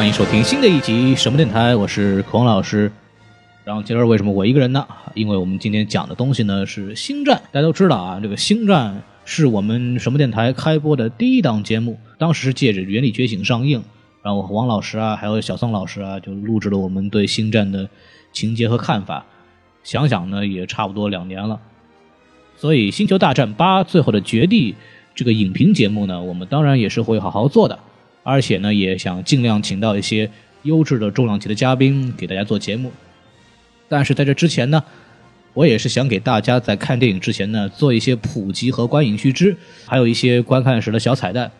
[0.00, 2.90] 欢迎收听新的一集什么电台，我是孔老师。
[3.64, 4.88] 然后今儿为什么我一个人呢？
[5.12, 8.94] 因为我们今天讲的东西呢是《星战》，大家都知道啊，这个《星战》
[9.26, 13.84] 是我们什么电台开播的第一档节目，当时是借着《原力觉醒》上映，
[14.22, 17.86] 然后王老师啊，还有小宋老师啊，就录制了我们对《星战》的
[18.32, 19.26] 情节和看法。
[19.84, 21.60] 想想呢，也差不多两年了。
[22.56, 24.72] 所以《星球大战八：最后的绝地》
[25.14, 27.78] 这个影评节目呢，我们当然也是会好好做的。
[28.22, 30.30] 而且呢，也想尽量请到一些
[30.62, 32.92] 优质的重量级的嘉宾给大家做节目。
[33.88, 34.84] 但是在这之前呢，
[35.54, 39.56] 我也是想给大家在看电影之前呢做一些普及和观影须知，
[39.86, 41.50] 还有一些观看时的小彩蛋。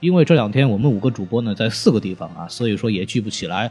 [0.00, 3.70] 因为这两天我们五个主播呢在四个地方啊，所以说也聚不起来，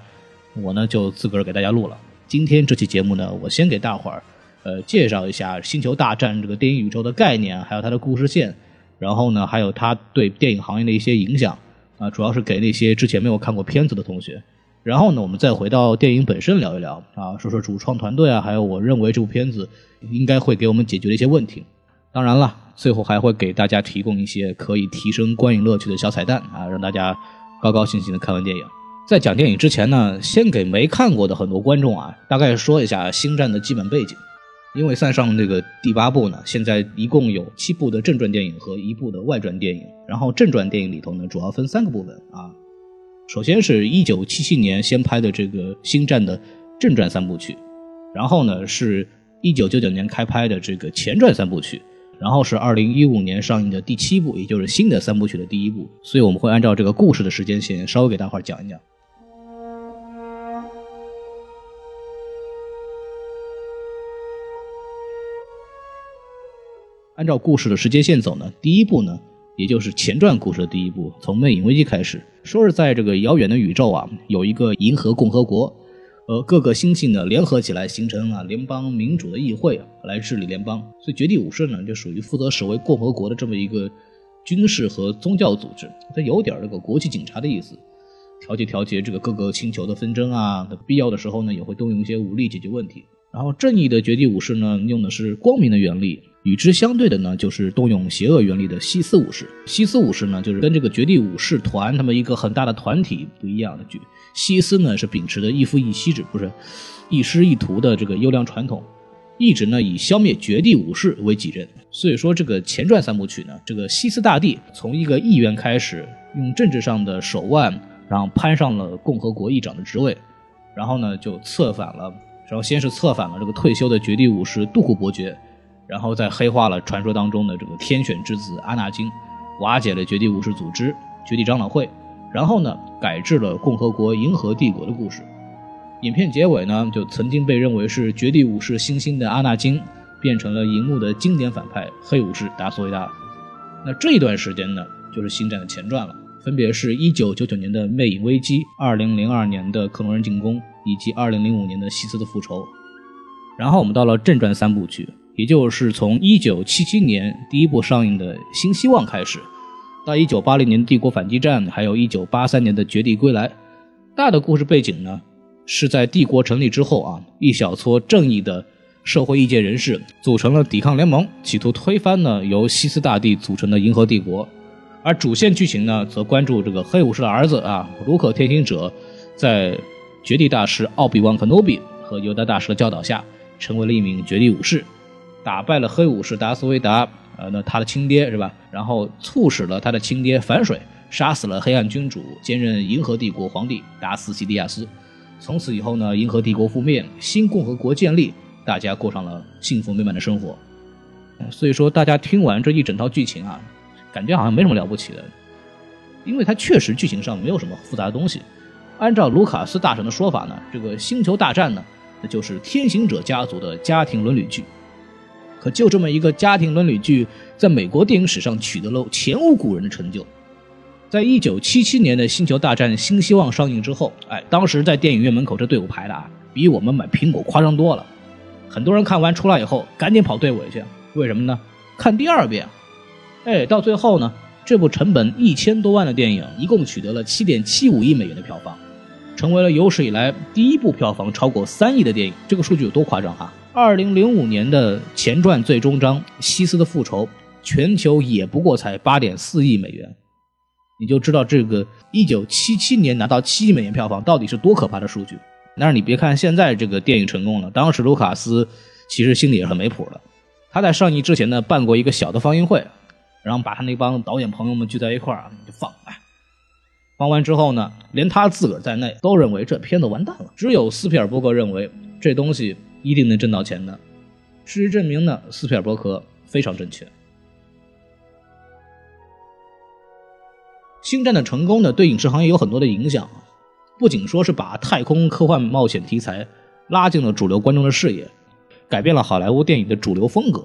[0.53, 1.97] 我呢就自个儿给大家录了。
[2.27, 4.23] 今天这期节目呢，我先给大伙儿
[4.63, 8.55] 呃介绍一下《星球大战》这个电影宇宙的概念，还有它的故事线，
[8.97, 11.57] 然后呢，还有它对电影行业的一些影响。
[11.97, 14.43] 啊，主要是给那些之前没有看过片子的同学。
[14.83, 19.67] 然后呢，我们再回到电影本身聊一聊啊，说说主创团队啊，还有我认为这部片子
[20.11, 21.63] 应该会给我们解决的一些问题。
[22.11, 27.17] 当然了，最后还会给大家提供一些可以提升观影乐趣的小彩蛋啊，让大家
[27.61, 28.63] 高高兴兴的看完电影。
[29.07, 34.15] 在讲电影之前呢，先给没看过的很多观众啊，大概说一下《星战》的基本背景。
[34.75, 39.83] 因为算上这个第八部呢，现在一共有七部的正传电影和一部的外传电影。
[40.07, 42.51] 然后正传电影里头呢，主要分三个部分啊。
[43.27, 46.39] 首先是一九七七年先拍的这个《星战》的
[46.79, 47.57] 正传三部曲，
[48.13, 49.07] 然后呢是
[49.41, 51.81] 一九九九年开拍的这个前传三部曲，
[52.19, 55.89] 然后是二零一五年上映的第七部，也就是新的三部曲的第一部。
[56.03, 58.77] 所以我们会按照这个故事的时间线，稍微给大伙儿讲一讲。
[67.15, 69.17] 按照故事的时间线走呢，第一部呢，
[69.55, 75.73] 也就是前传故事的第一部，从魅影危机开始，说是在这个遥远的宇宙啊，有一个银河共和国，
[76.27, 80.81] 呃，各个星系呢联合起来形成啊联邦民主的议会，来治理联邦。
[80.99, 83.89] 所以绝地武士呢，就属于负责守卫共和国的这么一个
[84.43, 87.79] 军事和宗教组织，它有点这个国际警察的意思，
[88.41, 93.05] 调节调节这个各个星球的纷争啊，必要的时候呢，也会动用一些武力解决问题。
[93.31, 96.21] 然后正义的绝地武士呢，用的是光明的原力。
[96.45, 99.49] 与之相对的呢，就是动用邪恶原理的西斯武士。
[99.65, 103.99] 西斯武士呢，就是跟这个绝地武士团他们一个很大的团体不一样的剧。
[104.35, 106.51] 西斯呢是秉持着一夫一妻制，不是
[107.09, 108.83] 一师一徒的这个优良传统，
[109.39, 111.67] 一直呢以消灭绝地武士为己任。
[111.89, 116.07] 所以说这个前传三部曲呢，这个西斯大帝从一个议员开始，
[116.37, 117.73] 用政治上的手腕，
[118.07, 120.15] 然后攀上了共和国议长的职位，
[120.75, 122.13] 然后呢就策反了，
[122.47, 125.35] 然后先是策反了这个退休的绝地武士杜库伯爵。
[125.87, 129.11] 然后再黑化了传说当中的这个天选之子阿纳金，
[129.59, 131.89] 瓦解了绝地武士组织、绝地长老会，
[132.33, 135.21] 然后呢改制了共和国银河帝国的故事。
[136.01, 139.81] 影片结尾呢，就曾经被认为是绝地武士新星的阿纳金，
[140.19, 143.09] 变成了银幕的经典反派黑武士达斯维达。
[143.85, 144.85] 那这一段时间呢，
[145.15, 146.13] 就是星战的前传了，
[146.43, 152.63] 分别是一九九九年的魅影危机、二零零二年的克隆人进攻以及二零零五年的西斯的复仇。
[153.57, 155.07] 然后我们到了正传三部曲。
[155.35, 159.39] 也就是从一九七七年第一部上映的《新希望》开始，
[160.05, 163.47] 到一九八零年《帝国反击战》，还有一九八三年的《绝地归来》，
[164.15, 165.21] 大的故事背景呢，
[165.65, 168.65] 是在帝国成立之后啊，一小撮正义的
[169.03, 174.47] 社会意见人士组成了抵抗联盟，企图推翻呢由西斯大帝组成的银河帝国。
[175.03, 178.91] 而主线剧情呢，则关注这个黑武士的儿子啊，卢克天行者，
[179.35, 179.77] 在
[180.23, 183.23] 绝地大师奥比旺·肯诺比和尤达大师的教导下，
[183.59, 184.83] 成为了一名绝地武士。
[185.45, 187.07] 打败了黑武士达斯维达，
[187.37, 188.51] 呃，那他的亲爹是吧？
[188.71, 194.87] 然后促使了他的亲爹反水，杀死了黑暗君主，兼任银河帝国皇帝达斯西迪亚斯。
[195.39, 198.33] 从此以后呢，银河帝国覆灭，新共和国建立，
[198.65, 200.57] 大家过上了幸福美满的生活。
[201.51, 203.61] 所以说，大家听完这一整套剧情啊，
[204.11, 205.23] 感觉好像没什么了不起的，
[206.23, 208.41] 因为它确实剧情上没有什么复杂的东西。
[208.97, 211.83] 按照卢卡斯大神的说法呢，这个星球大战呢，
[212.23, 214.63] 那就是天行者家族的家庭伦理剧。
[215.65, 217.25] 可就这么一个家庭伦理剧，
[217.57, 220.23] 在美国电影史上取得了前无古人的成就。
[221.09, 228.05] 在一九七七年的《星球大战：新希望》上映之后，哎，当时在电影院门口这队伍排的啊，比我们买苹果夸张多了。
[228.69, 230.83] 很多人看完出来以后，赶紧跑队尾去，
[231.15, 231.59] 为什么呢？
[231.97, 232.67] 看第二遍。
[233.45, 234.31] 哎，到最后呢，
[234.63, 238.77] 这部成本一千多万的电影，一共取得了七点七五亿美元的票房，
[239.35, 242.31] 成为了有史以来第一部票房超过三亿的电影。
[242.47, 243.51] 这个数据有多夸张哈？
[243.75, 247.25] 二零零五年的前传最终章《西斯的复仇》，
[247.61, 250.15] 全球也不过才八点四亿美元。
[250.97, 255.37] 你就知道这个一九七七年拿到七亿美元票房到底是多可怕的数据。
[255.75, 258.65] 但是你别看现在这个电影成功了，当时卢卡斯
[259.09, 260.21] 其实心里也很没谱的。
[260.71, 262.81] 他在上映之前呢，办过一个小的放映会，
[263.43, 265.91] 然后把他那帮导演朋友们聚在一块儿啊，就放。
[267.17, 270.45] 放完之后呢，连他自个儿在内都认为这片子完蛋了。
[270.55, 271.91] 只有斯皮尔伯格认为
[272.21, 273.97] 这东西一定能挣到钱的。
[274.65, 277.07] 事实证明呢，斯皮尔伯格非常正确。
[281.03, 283.29] 星战的成功呢，对影视行业有很多的影响，
[283.99, 286.47] 不仅说是把太空科幻冒险题材
[286.89, 288.27] 拉进了主流观众的视野，
[288.89, 290.63] 改变了好莱坞电影的主流风格，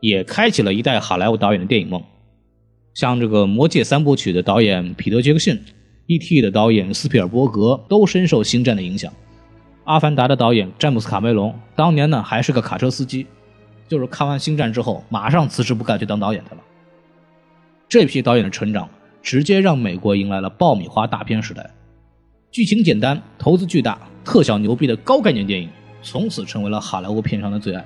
[0.00, 2.02] 也开启了一代好莱坞导演的电影梦。
[2.94, 5.54] 像这个《魔戒》三部曲的导演彼得·杰克逊，
[6.06, 9.12] 《E.T.》的导演斯皮尔伯格都深受星战的影响。
[9.86, 13.26] 《阿凡达》的导演詹姆斯·卡梅隆当年呢还是个卡车司机，
[13.88, 16.60] 就是看完星战之后马上辞职不干去当导演去了。
[17.88, 18.86] 这批导演的成长。
[19.22, 21.68] 直接让美国迎来了爆米花大片时代，
[22.52, 25.68] 剧情简单、投资巨大、特效牛逼的高概念电影，
[26.00, 27.84] 从此成为了好莱坞片商的最爱。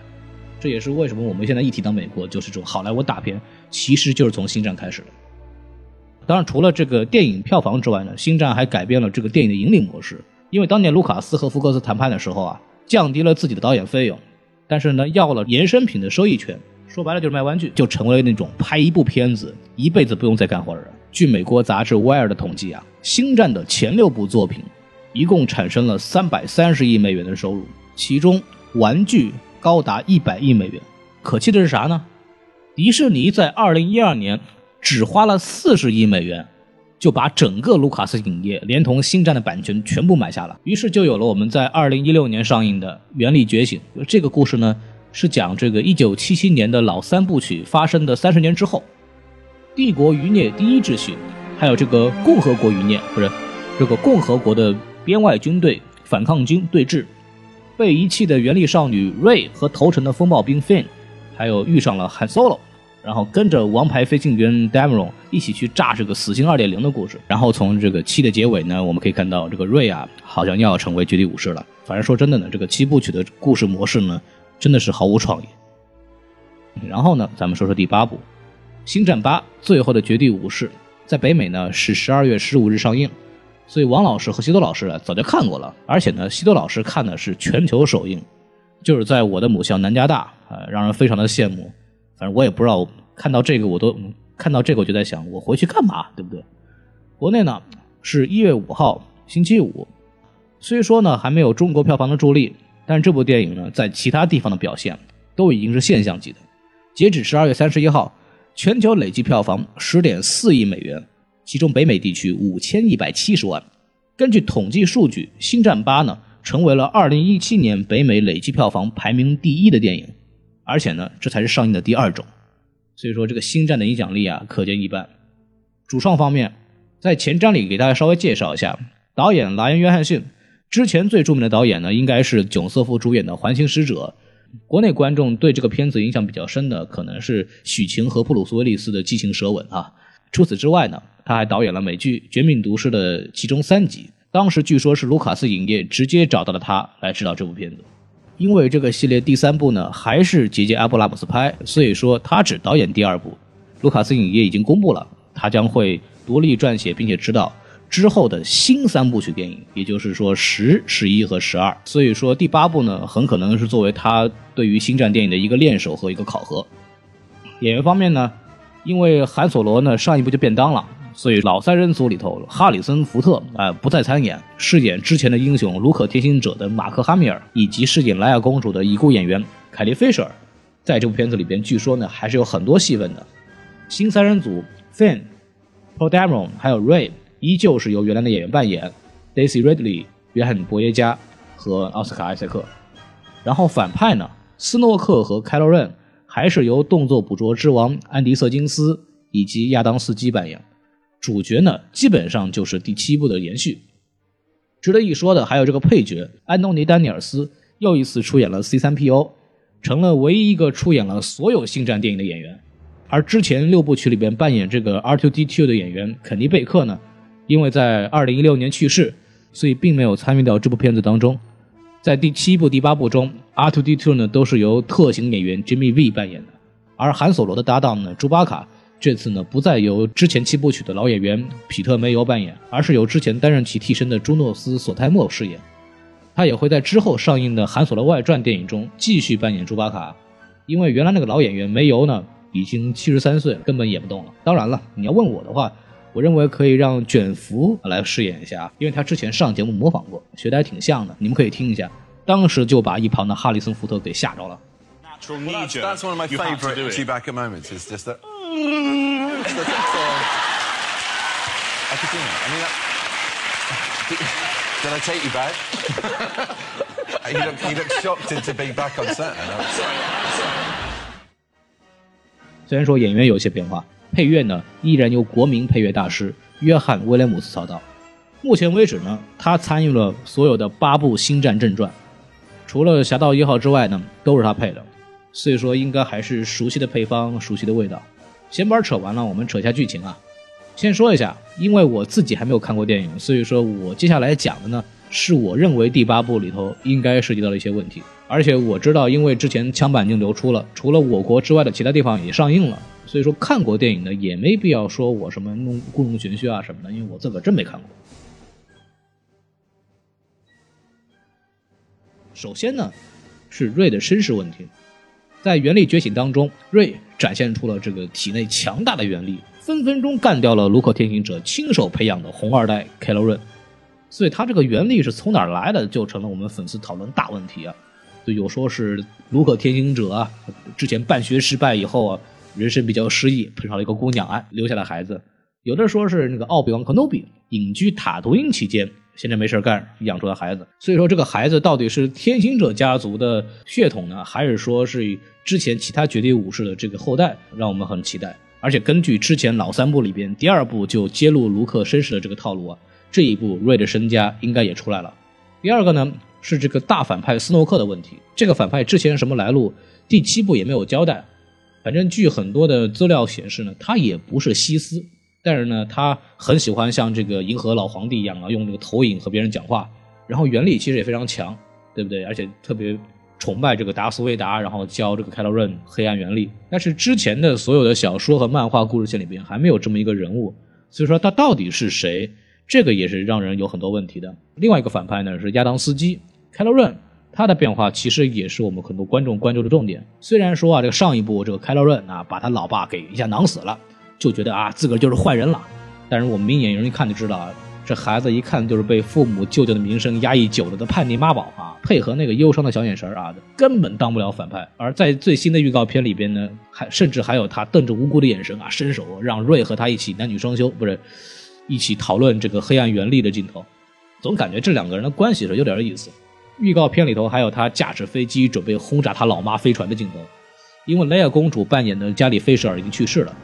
[0.60, 5.08] 这也是为什么我们现在一提到美国，就是这种好莱坞大片，其实就是从《星战》开始的。
[6.26, 10.22] 当然，除了这个电影票房之外呢，《星战》还改变了这个电影的盈利模式。
[10.50, 14.18] 因为当年卢卡斯和福克斯谈判的时候啊，降低了自己的导演费用，
[14.66, 16.58] 但是呢，要了衍生品的收益权。
[16.88, 20.90] 说白了就是卖玩具，就成为那种拍一部片子一辈子不用再干活的人。
[21.12, 24.60] 据美国杂志《Wire》的统计啊，《星战》的前六部作品
[25.12, 27.64] 一共产生了三百三十亿美元的收入，
[27.94, 28.42] 其中
[28.74, 30.82] 玩具高达一百亿美元。
[31.22, 32.04] 可气的是啥呢？
[32.74, 34.40] 迪士尼在二零一二年
[34.80, 36.48] 只花了四十亿美元，
[37.00, 40.60] 就把整个卢卡斯影业连同《星战》的版权全部买下了。
[40.64, 43.80] 于是就有了我们在二零一六年上映的《原力觉醒》。
[44.06, 44.76] 这个故事呢，
[45.10, 48.84] 是讲这个一九七七年的老三部曲发生的三十年之后。
[49.74, 51.14] 帝国余孽第一秩序，
[51.56, 53.30] 还有这个共和国余孽，不是
[53.78, 54.74] 这个共和国的
[55.04, 57.06] 边外军队反抗军对峙，
[57.78, 60.84] 被遗弃的原力少女瑞和投诚的风暴兵 Finn，
[61.34, 62.58] 还有遇上了 Han Solo，
[63.02, 67.18] 然后跟着王牌飞行员 Dameron 一起去炸这个死星二点零的故事。
[67.26, 71.64] 然后从这个七的结尾呢，我们可以看到这个瑞啊，好像要成为绝地武士了。
[71.84, 74.20] 反正说真的呢，这个七部曲的故事模式呢，
[74.58, 75.46] 真的是毫无创意。
[76.86, 78.16] 然后呢，咱们说说第八部。
[78.84, 80.66] 《星战八：最后的绝地武士》
[81.06, 83.08] 在北美呢是十二月十五日上映，
[83.66, 88.20] 所以王老师和西多老师啊早就看过了，而且呢西多老师看的是全球首映，
[88.82, 91.70] 就是在我的母校南加大啊，让人非常的羡慕。
[92.20, 92.86] 反正我也不知道，
[93.16, 93.98] 看到这个我都
[94.36, 96.44] 看到这个我就在想，我回去干嘛，对不对？
[97.16, 97.60] 国内呢
[98.02, 99.88] 是一月五号星期五，
[100.60, 102.54] 虽说呢还没有中国票房的助力，
[102.86, 104.98] 但这部电影呢在其他地方的表现
[105.34, 106.38] 都已经是现象级的。
[106.94, 108.14] 截止十二月三十一号。
[108.56, 111.02] 全球累计票房十点四亿美元，
[111.44, 113.62] 其中北美地区五千一百七十万。
[114.16, 120.06] 根据统计数据，《星战八》呢成为了二零一七年北美累计票房排名第一的电影，
[120.70, 122.24] 而且呢这才是上映的第二周。
[122.96, 125.08] 所以说这个《星战》的影响力啊可见一斑。
[125.88, 126.54] 主创方面，
[127.00, 128.78] 在前瞻里给大家稍微介绍一下，
[129.14, 130.22] 导演莱恩·约翰逊，
[130.70, 134.14] 之前最著名的导演呢应该是囧瑟夫主演的《环形使者》。
[134.66, 139.92] 国内观众对这个片子印象比较深的，可能是许晴和布鲁斯威利斯的激情舌吻啊。
[140.32, 144.10] 除此之外呢，他还导演了美剧《绝命毒师》的其中三集。
[144.32, 147.78] 当时据说是卢卡斯影业直接找到了他来指导这部片子，
[148.40, 153.36] 因为这个系列第三部呢还是杰杰阿布拉姆斯拍，所以说他只导演第二部。
[153.82, 157.52] 卢卡斯影业已经公布了，他将会独立撰写并且指导。
[157.90, 166.66] 之后的新三部曲电影，也就是说十、十一和十二，所以说第八部呢，很可能是作为他对于星战电影的一个练手和一个考核。
[167.60, 168.32] 演员方面呢，
[168.84, 180.32] 因为韩索罗呢上一部就便当了，所以老三人组里头哈里森福特啊不再参演，饰演之前的英雄卢克天行者的马克哈米尔，以及饰演莱娅公主的已故演员凯莉菲舍尔，
[180.82, 183.26] 在这部片子里边，据说呢还是有很多戏份的。
[183.88, 184.62] 新三人组
[184.94, 185.20] Finn、
[185.98, 187.10] p o d a m e r o n 还有 Ray。
[187.40, 188.92] 依旧是由原来的演员扮演
[189.34, 191.18] ，Daisy Ridley、约翰·博耶加
[191.56, 192.62] 和奥斯卡·艾塞克。
[193.42, 195.90] 然后反派呢，斯诺克和凯洛任
[196.26, 199.00] 还是由动作捕捉之王安迪·瑟金斯
[199.30, 200.62] 以及亚当斯基扮演。
[201.20, 203.82] 主角呢，基本上就是第七部的延续。
[204.80, 209.30] 值得一说的还有这个配角安东尼·丹尼尔斯又一次出演了 C3PO，
[209.82, 212.58] 成了唯一一个出演了所有星战电影的演员。
[213.08, 216.98] 而之前六部曲里边扮演这个 R2D2 的演员肯尼·贝克呢？
[217.46, 219.12] 因为在二零一六年去世，
[219.52, 221.38] 所以并没有参与到这部片子当中。
[222.00, 226.52] 在第七部、第八部中，R2D2 呢都是由特型演员 Jimmy V 扮演的，
[226.96, 228.66] 而韩索罗的搭档呢，朱巴卡
[229.00, 235.58] 这次呢不再由之前七部曲的老演员皮特梅尤扮演，而是由之前担任其替身的朱诺斯索泰莫饰演。
[236.34, 240.14] 他也会在之后上映的《韩索罗外传》电影中继续扮演朱巴卡，
[240.66, 244.32] 因为原来那个老演员梅尤呢已经七十三岁，根本演不动了。
[244.44, 245.72] 当然了，你要问我的话，
[246.12, 251.16] 我认为可以让卷福来饰演一下，因为他之前上节目模仿过，学的还挺像的。
[251.18, 251.90] 你们可以听一下，
[252.26, 254.58] 当时就把一旁的哈里森福特给吓着了。
[255.28, 257.70] Well, that's, that's one of my favourite Chewbacca moments.
[257.70, 258.18] Is just that.
[258.22, 258.24] I
[261.96, 262.40] could do that.
[262.42, 262.72] I mean, that,
[264.82, 265.54] did I take you back?
[267.30, 269.34] you, look, you look shocked to be back on set.
[269.76, 269.94] Sorry.
[272.66, 277.80] 虽然说演员有些变化，配乐呢依然由国民配乐大师约翰·威廉姆斯操刀。
[278.42, 281.90] 目前为止呢，他参与了所有的八部《星战正传》，
[282.66, 284.84] 除了《侠盗一号》之外呢，都是他配的。
[285.32, 288.02] 所以说，应该还是熟悉的配方，熟悉的味道。
[288.50, 290.18] 闲板扯完了，我们扯一下剧情啊。
[290.76, 298.02] 先说一下，因为我自己还没有看过电影，所以说我接下来讲的呢，是我认为第八部里头应该涉及到的一些问题。
[298.26, 307.82] 而且我知道，因为之前枪版已经流出了，除了我国之外的其他地方也上映了，所以说看过电影的也没必要说我什么弄故弄玄虚啊什么的，因为我自个儿真没看过。
[312.34, 312.90] 首先呢，
[313.50, 314.66] 是瑞的身世问题。
[315.42, 323.38] 在原力觉醒当中，瑞展现出了这个体内强大的原力，分分钟干掉了卢克天行者亲手培养的红二代凯罗润。
[324.10, 327.74] 所以他这个原力是从哪儿来的，就成了我们粉丝讨论大问题啊！
[328.26, 330.30] 就有说是卢克天行者啊，
[330.76, 332.20] 之前办学失败以后啊，
[332.56, 335.14] 人生比较失意，碰上了一个姑娘啊，留下了孩子；
[335.62, 338.90] 有的说是那个奥比王肯诺比隐居塔图因期间。
[339.20, 340.66] 现在没事干，养出了孩子。
[340.78, 347.36] 所以说，这个孩子到底是天行者家族的血统呢，还是说是之前其他绝地武士的这个后代？
[347.54, 348.34] 让我们很期待。
[348.60, 352.78] 而且根据之前老三部里边第二部就揭露卢克身世的这个套路啊，
[353.12, 355.12] 这一部瑞的身家应该也出来了。
[355.60, 356.10] 第二个呢
[356.40, 358.16] 是这个大反派斯诺克的问题。
[358.34, 359.70] 这个反派之前什么来路？
[360.08, 361.22] 第七部也没有交代。
[361.84, 365.04] 反正据很多的资料显示呢，他也不是西斯。
[365.42, 369.88] 但是呢，他很喜欢像这个银河老皇帝一样啊，用这个投影和别人讲话。
[370.26, 371.56] 然后原理其实也非常强，
[371.94, 372.22] 对不对？
[372.24, 372.96] 而且特别
[373.38, 376.50] 崇拜这个达斯维达，然后教这个凯罗润黑暗原理。
[376.68, 380.54] 但是之前的所有的小说和漫画故事线里边还没有这么一个人物，
[380.88, 382.30] 所以说他到底是谁？
[382.68, 384.32] 这个也是让人有很多问题的。
[384.54, 386.20] 另外一个反派呢是亚当斯基，
[386.52, 386.96] 凯罗润
[387.32, 390.06] 他的变化其实也是我们很多观众关注的重点。
[390.20, 393.76] 虽然说啊，这个上一部这个凯罗润啊把他老爸给一下囊死了。
[394.20, 395.60] 就觉得啊，自个儿就是坏人了。
[396.08, 397.52] 但是我们明眼人一看就知道啊，
[397.84, 404.68] 这孩子一看就是被父母舅舅的名声压抑久了的叛逆妈宝啊，配合那个忧伤的小眼神啊，根本当不了反派。
[404.76, 410.98] 而在最新的预告片里边呢，还甚至还有他瞪着无辜的眼神啊，伸手让瑞和他一起男女双修，不是
[411.66, 413.64] 一起讨论这个黑暗原力的镜头。
[414.20, 416.10] 总感觉这两个人的关系是有点意思。
[416.58, 420.18] 预告片里头还有他驾驶飞机准备轰炸他老妈飞船的镜头，
[420.84, 423.34] 因为莱娅公主扮演的加里菲舍尔已经去世了。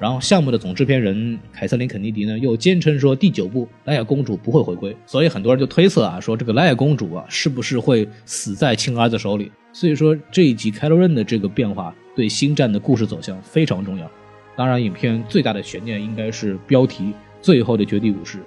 [0.00, 9.50] 然后项目的总制片人凯瑟琳肯尼迪呢，又坚称说第九部莱娅公主不会回归，所以很多人就推测啊，说这个莱娅公主啊，是不是会死在亲儿子手里？
[9.72, 14.10] 所以说这一集凯罗任的这个变化对星战的故事走向非常重要。
[14.56, 18.38] 当然，影片最大的悬念应该是标题“最后的绝地武士”。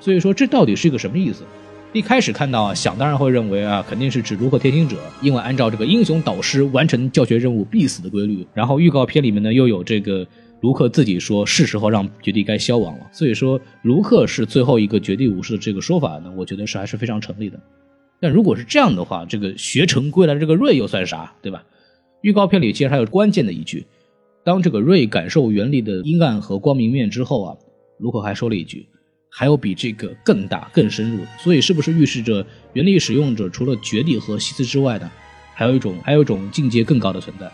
[0.00, 1.44] 所以说这到底是一个什么意思？
[1.92, 8.46] 一开始看到啊，想当然会认为啊，肯定是指卢克天行者，因为按照这个英雄导师完成教学任务必死的规律。
[8.54, 10.26] 然后预告片里面呢，又有这个。
[10.60, 17.58] 卢克自己说是时候让绝地该消亡了，所以说卢克是最后一个绝地武士的这个说法呢，我觉得是还是非常成立的。
[18.20, 21.64] 但如果是这样的话，这个学成归来的这个瑞又算啥，对吧？
[22.20, 23.86] 预告片里其实还有关键的一句，
[24.44, 27.56] 当这个瑞感受原力的阴暗和光明面之后啊，
[27.98, 28.86] 卢克还说了一句，
[29.30, 31.24] 还有比这个更大、更深入。
[31.38, 35.10] 所以是不是预示着原力使用者除了绝地和西斯之外呢，
[35.54, 37.50] 还有一种还有一种境界更高的存在？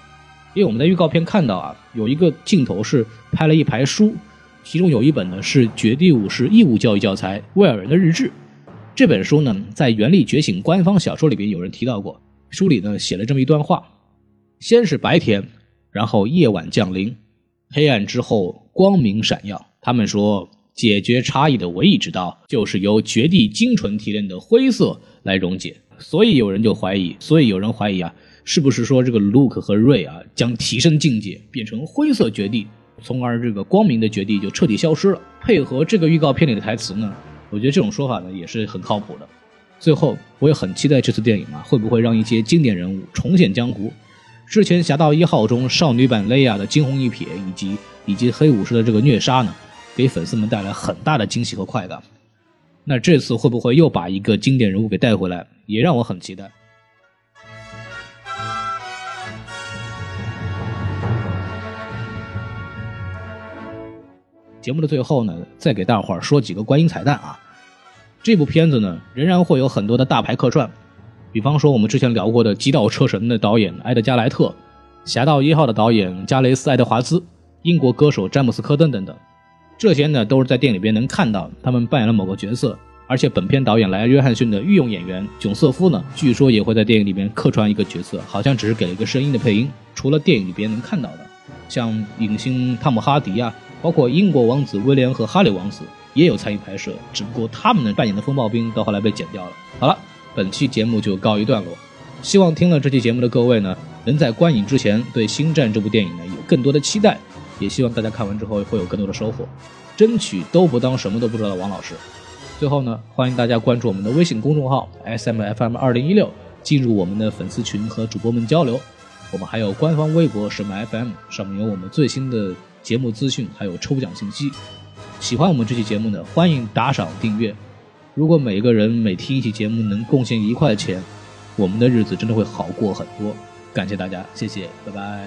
[0.56, 4.14] 因为我们在预告片看到啊，有一个镜头是拍了一排书，
[4.64, 8.28] 其中有一本呢是《绝地武士义务教育教材：威尔人的日志》。
[8.94, 12.18] 这本书呢，在《原力觉醒》官方小说里边有人提到过。
[12.48, 13.86] 书里呢写了这么一段话：
[14.58, 15.46] 先是白天，
[15.90, 17.14] 然后夜晚降临，
[17.68, 19.62] 黑暗之后光明闪耀。
[19.82, 25.76] 他们说，解决差异的唯一之道，就是由绝地精纯提炼的灰色来溶解。
[25.98, 28.14] 所以有人就怀疑，所以有人怀疑啊。
[28.48, 32.68] 是不是说这个 Luke 和 Ray 啊将提升境界，变成灰色绝地，
[33.02, 35.20] 从而这个光明的绝地就彻底消失了？
[35.42, 37.12] 配合这个预告片里的台词呢，
[37.50, 39.28] 我觉得这种说法呢也是很靠谱的。
[39.80, 43.92] 最后，我也很期待这次电影啊会不会让一些经典人物重现江湖，
[44.48, 47.76] 之前《侠盗一号》中少女版蕾亚的惊鸿一瞥，以及
[48.06, 49.52] 以及黑武士的这个虐杀呢，
[49.96, 52.00] 给粉丝们带来很大的惊喜和快感。
[52.84, 56.48] 那这次会不会又把一个经典人物给带回来，也让我很期待。
[64.66, 67.38] 节目的最后呢，再给大伙儿说几个观影彩蛋啊。
[68.20, 70.68] 这部片子呢，仍然会有很多的大牌客串，
[71.30, 74.46] 比方说我们之前聊过的《极道车神》的导演埃德加莱特，
[75.04, 77.22] 《侠盗一号》的导演加雷斯爱德华兹，
[77.62, 79.14] 英国歌手詹姆斯科登等等。
[79.78, 82.76] 这些呢，都是在电影里边能看到他们扮演了某个角色。
[83.06, 89.70] 而且本片导演莱·约翰逊的御用演员囧瑟夫呢，据说也会在电影里边客串一个角色，好像只是给了一个声音的配音。
[89.94, 91.18] 除了电影里边能看到的，
[91.68, 93.54] 像影星汤姆·哈迪啊。
[93.82, 95.82] 包括英国王子威廉和哈里王子
[96.14, 99.52] 也有参与拍摄，只不过他们的扮演的风暴兵到后来被剪掉了。
[99.78, 99.98] 好了，
[100.34, 101.72] 本期节目就告一段落。
[102.22, 107.18] 希望听了这期节目的各位呢，能在观影之前对《星战》这部电影呢有更多的期待，
[107.60, 109.46] 也希望大家看完之后会有更多的收获。
[109.96, 111.94] 争取都不当什么都不知道的王老师。
[112.58, 116.30] 最后呢，欢迎大家关注我们的微信公众号 S M F M 二零一六，
[116.62, 118.80] 进入我们的粉丝群和主播们交流。
[119.32, 122.54] 我们还有官方微博什么 F M，上面有我们最新的。
[122.86, 124.48] 节目资讯还有抽奖信息，
[125.18, 127.52] 喜欢我们这期节目的，欢迎打赏订阅。
[128.14, 131.02] 如果每个人每听一期节目能贡献一块钱，
[131.56, 133.34] 我们的日子真的会好过很多。
[133.74, 135.26] 感谢大家，谢谢，拜拜。